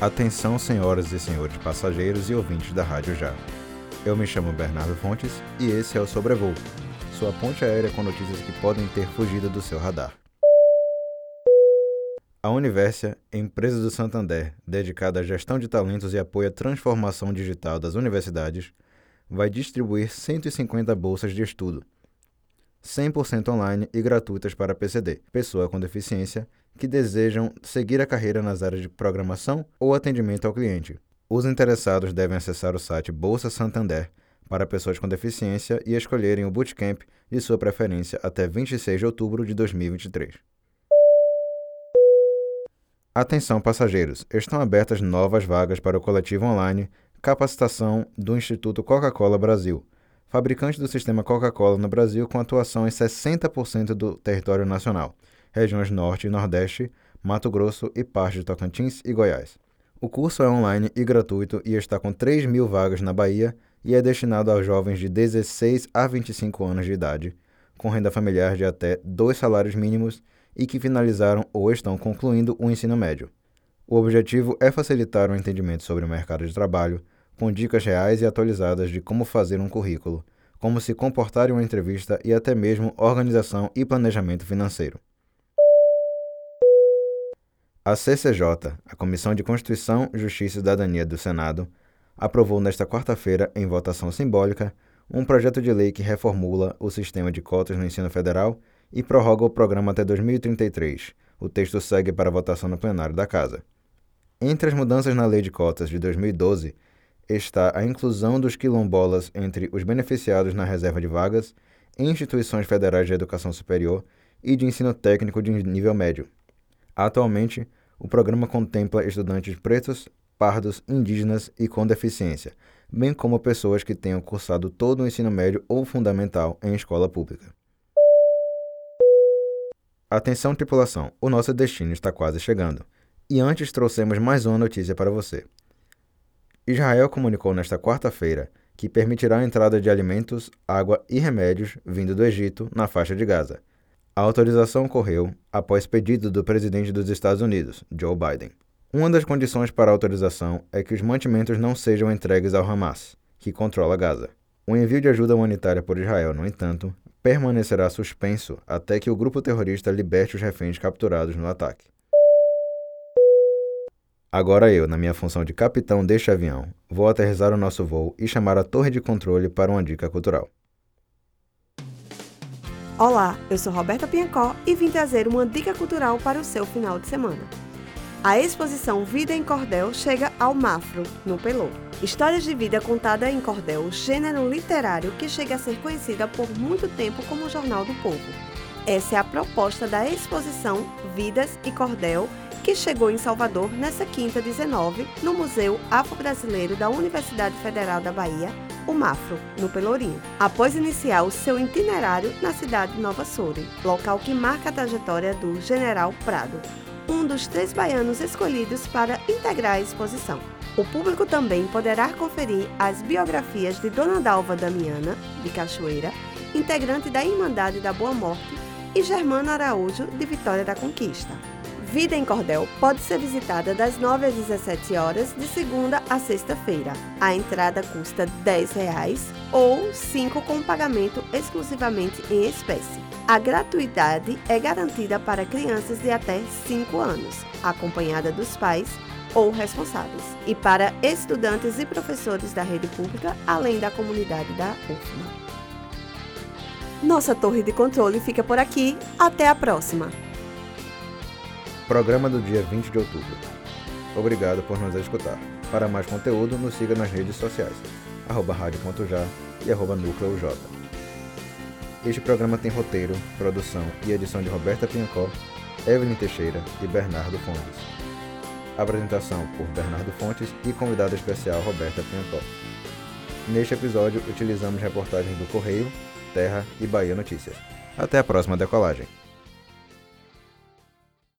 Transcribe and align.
Atenção, 0.00 0.58
senhoras 0.58 1.12
e 1.12 1.20
senhores 1.20 1.54
passageiros 1.58 2.30
e 2.30 2.34
ouvintes 2.34 2.72
da 2.72 2.82
Rádio 2.82 3.14
Já. 3.14 3.34
Eu 4.06 4.16
me 4.16 4.26
chamo 4.26 4.50
Bernardo 4.50 4.94
Fontes 4.94 5.30
e 5.58 5.70
esse 5.70 5.98
é 5.98 6.00
o 6.00 6.06
Sobrevoo, 6.06 6.54
sua 7.18 7.30
ponte 7.34 7.66
aérea 7.66 7.90
com 7.90 8.02
notícias 8.02 8.38
que 8.38 8.60
podem 8.62 8.88
ter 8.94 9.06
fugido 9.08 9.50
do 9.50 9.60
seu 9.60 9.78
radar. 9.78 10.14
A 12.42 12.48
Universia, 12.48 13.18
empresa 13.30 13.78
do 13.78 13.90
Santander 13.90 14.54
dedicada 14.66 15.20
à 15.20 15.22
gestão 15.22 15.58
de 15.58 15.68
talentos 15.68 16.14
e 16.14 16.18
apoio 16.18 16.48
à 16.48 16.50
transformação 16.50 17.30
digital 17.30 17.78
das 17.78 17.94
universidades, 17.94 18.72
vai 19.28 19.50
distribuir 19.50 20.10
150 20.10 20.94
bolsas 20.94 21.34
de 21.34 21.42
estudo, 21.42 21.84
100% 22.82 23.50
online 23.50 23.86
e 23.92 24.00
gratuitas 24.00 24.54
para 24.54 24.74
PCD, 24.74 25.20
pessoa 25.30 25.68
com 25.68 25.78
deficiência, 25.78 26.48
que 26.78 26.88
desejam 26.88 27.52
seguir 27.62 28.00
a 28.00 28.06
carreira 28.06 28.42
nas 28.42 28.62
áreas 28.62 28.82
de 28.82 28.88
programação 28.88 29.64
ou 29.78 29.94
atendimento 29.94 30.46
ao 30.46 30.54
cliente. 30.54 30.98
Os 31.28 31.44
interessados 31.44 32.12
devem 32.12 32.36
acessar 32.36 32.74
o 32.74 32.78
site 32.78 33.12
Bolsa 33.12 33.50
Santander 33.50 34.10
para 34.48 34.66
pessoas 34.66 34.98
com 34.98 35.06
deficiência 35.06 35.80
e 35.86 35.94
escolherem 35.94 36.44
o 36.44 36.50
bootcamp 36.50 37.02
de 37.30 37.40
sua 37.40 37.56
preferência 37.56 38.18
até 38.22 38.48
26 38.48 38.98
de 38.98 39.06
outubro 39.06 39.46
de 39.46 39.54
2023. 39.54 40.34
Atenção 43.14 43.60
passageiros, 43.60 44.26
estão 44.32 44.60
abertas 44.60 45.00
novas 45.00 45.44
vagas 45.44 45.78
para 45.78 45.96
o 45.96 46.00
coletivo 46.00 46.46
online 46.46 46.90
Capacitação 47.22 48.06
do 48.16 48.36
Instituto 48.36 48.82
Coca-Cola 48.82 49.36
Brasil, 49.36 49.84
fabricante 50.26 50.80
do 50.80 50.88
sistema 50.88 51.22
Coca-Cola 51.22 51.76
no 51.76 51.88
Brasil 51.88 52.26
com 52.26 52.40
atuação 52.40 52.86
em 52.86 52.90
60% 52.90 53.94
do 53.94 54.16
território 54.16 54.64
nacional 54.64 55.14
regiões 55.52 55.90
Norte 55.90 56.26
e 56.26 56.30
Nordeste, 56.30 56.90
Mato 57.22 57.50
Grosso 57.50 57.90
e 57.94 58.02
parte 58.02 58.38
de 58.38 58.44
Tocantins 58.44 59.00
e 59.04 59.12
Goiás. 59.12 59.58
O 60.00 60.08
curso 60.08 60.42
é 60.42 60.48
online 60.48 60.90
e 60.96 61.04
gratuito 61.04 61.60
e 61.64 61.74
está 61.74 62.00
com 62.00 62.12
3 62.12 62.46
mil 62.46 62.66
vagas 62.66 63.00
na 63.00 63.12
Bahia 63.12 63.54
e 63.84 63.94
é 63.94 64.00
destinado 64.00 64.50
aos 64.50 64.64
jovens 64.64 64.98
de 64.98 65.08
16 65.08 65.88
a 65.92 66.06
25 66.06 66.64
anos 66.64 66.86
de 66.86 66.92
idade, 66.92 67.36
com 67.76 67.88
renda 67.88 68.10
familiar 68.10 68.56
de 68.56 68.64
até 68.64 69.00
dois 69.04 69.36
salários 69.36 69.74
mínimos 69.74 70.22
e 70.56 70.66
que 70.66 70.80
finalizaram 70.80 71.44
ou 71.52 71.70
estão 71.70 71.98
concluindo 71.98 72.56
o 72.58 72.70
ensino 72.70 72.96
médio. 72.96 73.30
O 73.86 73.96
objetivo 73.96 74.56
é 74.60 74.70
facilitar 74.70 75.30
o 75.30 75.36
entendimento 75.36 75.82
sobre 75.82 76.04
o 76.04 76.08
mercado 76.08 76.46
de 76.46 76.54
trabalho, 76.54 77.02
com 77.36 77.50
dicas 77.50 77.84
reais 77.84 78.22
e 78.22 78.26
atualizadas 78.26 78.90
de 78.90 79.00
como 79.00 79.24
fazer 79.24 79.60
um 79.60 79.68
currículo, 79.68 80.24
como 80.58 80.80
se 80.80 80.94
comportar 80.94 81.48
em 81.48 81.52
uma 81.52 81.62
entrevista 81.62 82.18
e 82.24 82.32
até 82.32 82.54
mesmo 82.54 82.92
organização 82.96 83.70
e 83.74 83.84
planejamento 83.84 84.44
financeiro. 84.44 85.00
A 87.90 87.96
CCJ, 87.96 88.74
a 88.86 88.94
Comissão 88.94 89.34
de 89.34 89.42
Constituição, 89.42 90.08
Justiça 90.14 90.58
e 90.58 90.60
Cidadania 90.60 91.04
do 91.04 91.18
Senado, 91.18 91.66
aprovou 92.16 92.60
nesta 92.60 92.86
quarta-feira, 92.86 93.50
em 93.52 93.66
votação 93.66 94.12
simbólica, 94.12 94.72
um 95.12 95.24
projeto 95.24 95.60
de 95.60 95.72
lei 95.72 95.90
que 95.90 96.00
reformula 96.00 96.76
o 96.78 96.88
sistema 96.88 97.32
de 97.32 97.42
cotas 97.42 97.76
no 97.76 97.84
ensino 97.84 98.08
federal 98.08 98.60
e 98.92 99.02
prorroga 99.02 99.44
o 99.44 99.50
programa 99.50 99.90
até 99.90 100.04
2033. 100.04 101.16
O 101.40 101.48
texto 101.48 101.80
segue 101.80 102.12
para 102.12 102.30
votação 102.30 102.68
no 102.68 102.78
plenário 102.78 103.12
da 103.12 103.26
Casa. 103.26 103.64
Entre 104.40 104.68
as 104.68 104.74
mudanças 104.74 105.12
na 105.16 105.26
Lei 105.26 105.42
de 105.42 105.50
Cotas 105.50 105.90
de 105.90 105.98
2012 105.98 106.76
está 107.28 107.76
a 107.76 107.84
inclusão 107.84 108.38
dos 108.38 108.54
quilombolas 108.54 109.32
entre 109.34 109.68
os 109.72 109.82
beneficiados 109.82 110.54
na 110.54 110.62
reserva 110.62 111.00
de 111.00 111.08
vagas 111.08 111.56
em 111.98 112.08
instituições 112.08 112.68
federais 112.68 113.08
de 113.08 113.14
educação 113.14 113.52
superior 113.52 114.04
e 114.44 114.54
de 114.54 114.64
ensino 114.64 114.94
técnico 114.94 115.42
de 115.42 115.50
nível 115.50 115.92
médio, 115.92 116.28
Atualmente, 116.94 117.66
o 118.00 118.08
programa 118.08 118.46
contempla 118.46 119.04
estudantes 119.04 119.54
pretos, 119.56 120.08
pardos, 120.38 120.82
indígenas 120.88 121.52
e 121.58 121.68
com 121.68 121.86
deficiência, 121.86 122.54
bem 122.90 123.12
como 123.12 123.38
pessoas 123.38 123.84
que 123.84 123.94
tenham 123.94 124.22
cursado 124.22 124.70
todo 124.70 125.02
o 125.02 125.06
ensino 125.06 125.30
médio 125.30 125.62
ou 125.68 125.84
fundamental 125.84 126.58
em 126.62 126.74
escola 126.74 127.10
pública. 127.10 127.54
Atenção, 130.08 130.54
tripulação, 130.54 131.12
o 131.20 131.28
nosso 131.28 131.52
destino 131.52 131.92
está 131.92 132.10
quase 132.10 132.40
chegando. 132.40 132.84
E 133.28 133.38
antes 133.38 133.70
trouxemos 133.70 134.18
mais 134.18 134.46
uma 134.46 134.58
notícia 134.58 134.94
para 134.94 135.10
você. 135.10 135.44
Israel 136.66 137.08
comunicou 137.08 137.54
nesta 137.54 137.78
quarta-feira 137.78 138.50
que 138.76 138.88
permitirá 138.88 139.38
a 139.38 139.44
entrada 139.44 139.78
de 139.78 139.90
alimentos, 139.90 140.50
água 140.66 141.04
e 141.08 141.20
remédios 141.20 141.76
vindo 141.84 142.14
do 142.14 142.24
Egito 142.24 142.68
na 142.74 142.88
faixa 142.88 143.14
de 143.14 143.26
Gaza 143.26 143.60
a 144.14 144.22
autorização 144.22 144.84
ocorreu 144.84 145.32
após 145.52 145.86
pedido 145.86 146.30
do 146.30 146.42
presidente 146.42 146.92
dos 146.92 147.08
Estados 147.08 147.40
Unidos, 147.40 147.84
Joe 147.96 148.16
Biden. 148.16 148.50
Uma 148.92 149.08
das 149.08 149.24
condições 149.24 149.70
para 149.70 149.90
a 149.90 149.94
autorização 149.94 150.62
é 150.72 150.82
que 150.82 150.92
os 150.92 151.00
mantimentos 151.00 151.58
não 151.58 151.74
sejam 151.74 152.10
entregues 152.10 152.52
ao 152.52 152.68
Hamas, 152.68 153.16
que 153.38 153.52
controla 153.52 153.96
Gaza. 153.96 154.28
O 154.66 154.76
envio 154.76 155.00
de 155.00 155.08
ajuda 155.08 155.36
humanitária 155.36 155.82
por 155.82 155.96
Israel, 155.96 156.34
no 156.34 156.46
entanto, 156.46 156.94
permanecerá 157.22 157.88
suspenso 157.88 158.58
até 158.66 158.98
que 158.98 159.10
o 159.10 159.16
grupo 159.16 159.40
terrorista 159.40 159.90
liberte 159.90 160.36
os 160.36 160.42
reféns 160.42 160.76
capturados 160.76 161.36
no 161.36 161.46
ataque. 161.46 161.86
Agora 164.32 164.72
eu, 164.72 164.86
na 164.86 164.96
minha 164.96 165.14
função 165.14 165.44
de 165.44 165.52
capitão 165.52 166.04
deste 166.04 166.30
avião, 166.30 166.68
vou 166.88 167.08
aterrissar 167.08 167.52
o 167.52 167.56
nosso 167.56 167.84
voo 167.84 168.14
e 168.18 168.28
chamar 168.28 168.58
a 168.58 168.64
torre 168.64 168.90
de 168.90 169.00
controle 169.00 169.48
para 169.48 169.70
uma 169.70 169.82
dica 169.82 170.08
cultural. 170.08 170.48
Olá, 173.00 173.34
eu 173.48 173.56
sou 173.56 173.72
Roberta 173.72 174.06
Piancó 174.06 174.54
e 174.66 174.74
vim 174.74 174.90
trazer 174.90 175.26
uma 175.26 175.46
dica 175.46 175.72
cultural 175.72 176.18
para 176.18 176.38
o 176.38 176.44
seu 176.44 176.66
final 176.66 176.98
de 176.98 177.08
semana. 177.08 177.40
A 178.22 178.38
exposição 178.38 179.06
Vida 179.06 179.34
em 179.34 179.42
Cordel 179.42 179.94
chega 179.94 180.30
ao 180.38 180.52
Mafro, 180.52 181.04
no 181.24 181.38
Pelô. 181.38 181.70
Histórias 182.02 182.44
de 182.44 182.54
vida 182.54 182.78
contada 182.78 183.30
em 183.30 183.40
cordel, 183.40 183.90
gênero 183.90 184.46
literário 184.46 185.12
que 185.12 185.30
chega 185.30 185.54
a 185.54 185.58
ser 185.58 185.80
conhecida 185.80 186.28
por 186.28 186.46
muito 186.58 186.94
tempo 186.94 187.22
como 187.22 187.48
Jornal 187.48 187.86
do 187.86 187.94
Povo. 188.02 188.20
Essa 188.86 189.16
é 189.16 189.18
a 189.18 189.24
proposta 189.24 189.88
da 189.88 190.06
exposição 190.06 190.84
Vidas 191.16 191.58
e 191.64 191.72
Cordel, 191.72 192.28
que 192.62 192.74
chegou 192.74 193.10
em 193.10 193.16
Salvador 193.16 193.72
nesta 193.72 194.04
quinta 194.04 194.42
19, 194.42 195.08
no 195.22 195.32
Museu 195.32 195.80
Afro-Brasileiro 195.90 196.76
da 196.76 196.90
Universidade 196.90 197.54
Federal 197.62 198.02
da 198.02 198.12
Bahia, 198.12 198.52
o 198.90 198.94
Mafro, 198.94 199.38
no 199.58 199.68
Pelourinho, 199.68 200.20
após 200.38 200.74
iniciar 200.74 201.22
o 201.22 201.30
seu 201.30 201.58
itinerário 201.58 202.34
na 202.42 202.52
cidade 202.52 202.92
de 202.92 203.00
Nova 203.00 203.24
Soure, 203.24 203.66
local 203.84 204.18
que 204.18 204.34
marca 204.34 204.68
a 204.68 204.72
trajetória 204.72 205.32
do 205.34 205.60
General 205.60 206.12
Prado, 206.24 206.60
um 207.08 207.24
dos 207.24 207.46
três 207.46 207.72
baianos 207.72 208.20
escolhidos 208.20 208.86
para 208.88 209.20
integrar 209.28 209.74
a 209.74 209.80
exposição. 209.80 210.40
O 210.76 210.84
público 210.84 211.24
também 211.24 211.66
poderá 211.68 212.08
conferir 212.10 212.68
as 212.78 213.00
biografias 213.02 213.80
de 213.80 213.90
Dona 213.90 214.20
Dalva 214.20 214.56
Damiana, 214.56 215.16
de 215.42 215.50
Cachoeira, 215.50 216.12
integrante 216.54 217.10
da 217.10 217.24
Irmandade 217.24 217.80
da 217.80 217.92
Boa 217.92 218.12
Morte, 218.12 218.58
e 218.94 219.02
Germano 219.04 219.50
Araújo, 219.50 220.06
de 220.06 220.26
Vitória 220.26 220.64
da 220.64 220.74
Conquista. 220.74 221.32
Vida 221.92 222.14
em 222.14 222.24
Cordel 222.24 222.68
pode 222.78 223.00
ser 223.00 223.18
visitada 223.18 223.74
das 223.74 223.98
9 223.98 224.24
às 224.24 224.34
17 224.34 224.96
horas, 224.96 225.34
de 225.36 225.44
segunda 225.48 226.00
a 226.08 226.20
sexta-feira. 226.20 226.92
A 227.20 227.34
entrada 227.34 227.82
custa 227.82 228.26
10 228.44 228.72
reais, 228.72 229.26
ou 229.50 229.92
5 229.92 230.40
com 230.42 230.62
pagamento 230.62 231.24
exclusivamente 231.32 232.22
em 232.30 232.48
espécie. 232.48 233.00
A 233.26 233.40
gratuidade 233.40 234.38
é 234.48 234.56
garantida 234.60 235.18
para 235.18 235.44
crianças 235.44 236.00
de 236.00 236.12
até 236.12 236.40
5 236.68 236.96
anos, 236.96 237.44
acompanhada 237.60 238.30
dos 238.30 238.56
pais 238.56 238.88
ou 239.34 239.50
responsáveis, 239.50 240.22
e 240.46 240.54
para 240.54 240.94
estudantes 241.02 241.80
e 241.80 241.86
professores 241.86 242.52
da 242.52 242.62
rede 242.62 242.86
pública, 242.86 243.36
além 243.48 243.80
da 243.80 243.90
comunidade 243.90 244.52
da 244.52 244.76
UFMA. 244.88 245.50
Nossa 247.02 247.34
torre 247.34 247.64
de 247.64 247.72
controle 247.72 248.20
fica 248.20 248.44
por 248.44 248.60
aqui. 248.60 248.96
Até 249.18 249.48
a 249.48 249.56
próxima! 249.56 250.29
Programa 251.90 252.30
do 252.30 252.40
dia 252.40 252.62
20 252.62 252.88
de 252.88 252.98
outubro. 252.98 253.36
Obrigado 254.14 254.62
por 254.62 254.78
nos 254.78 254.94
escutar. 254.94 255.36
Para 255.72 255.88
mais 255.88 256.06
conteúdo, 256.06 256.56
nos 256.56 256.74
siga 256.74 256.94
nas 256.94 257.10
redes 257.10 257.34
sociais, 257.34 257.74
arroba 258.28 258.54
rádio.já 258.54 259.26
e 259.66 259.72
arroba 259.72 259.96
núcleo 259.96 260.38
Este 262.06 262.20
programa 262.20 262.56
tem 262.56 262.70
roteiro, 262.70 263.12
produção 263.36 263.82
e 264.06 264.12
edição 264.12 264.40
de 264.40 264.48
Roberta 264.48 264.86
Pinhacó, 264.86 265.28
Evelyn 265.84 266.14
Teixeira 266.14 266.62
e 266.80 266.86
Bernardo 266.86 267.36
Fontes. 267.40 267.80
Apresentação 268.78 269.44
por 269.56 269.66
Bernardo 269.74 270.12
Fontes 270.12 270.54
e 270.64 270.72
convidada 270.72 271.16
especial 271.16 271.60
Roberta 271.62 272.04
Pinhacó. 272.08 272.38
Neste 273.48 273.74
episódio, 273.74 274.22
utilizamos 274.28 274.80
reportagens 274.80 275.36
do 275.38 275.50
Correio, 275.50 275.90
Terra 276.32 276.64
e 276.80 276.86
Bahia 276.86 277.16
Notícias. 277.16 277.56
Até 277.98 278.20
a 278.20 278.24
próxima 278.24 278.56
decolagem. 278.56 279.08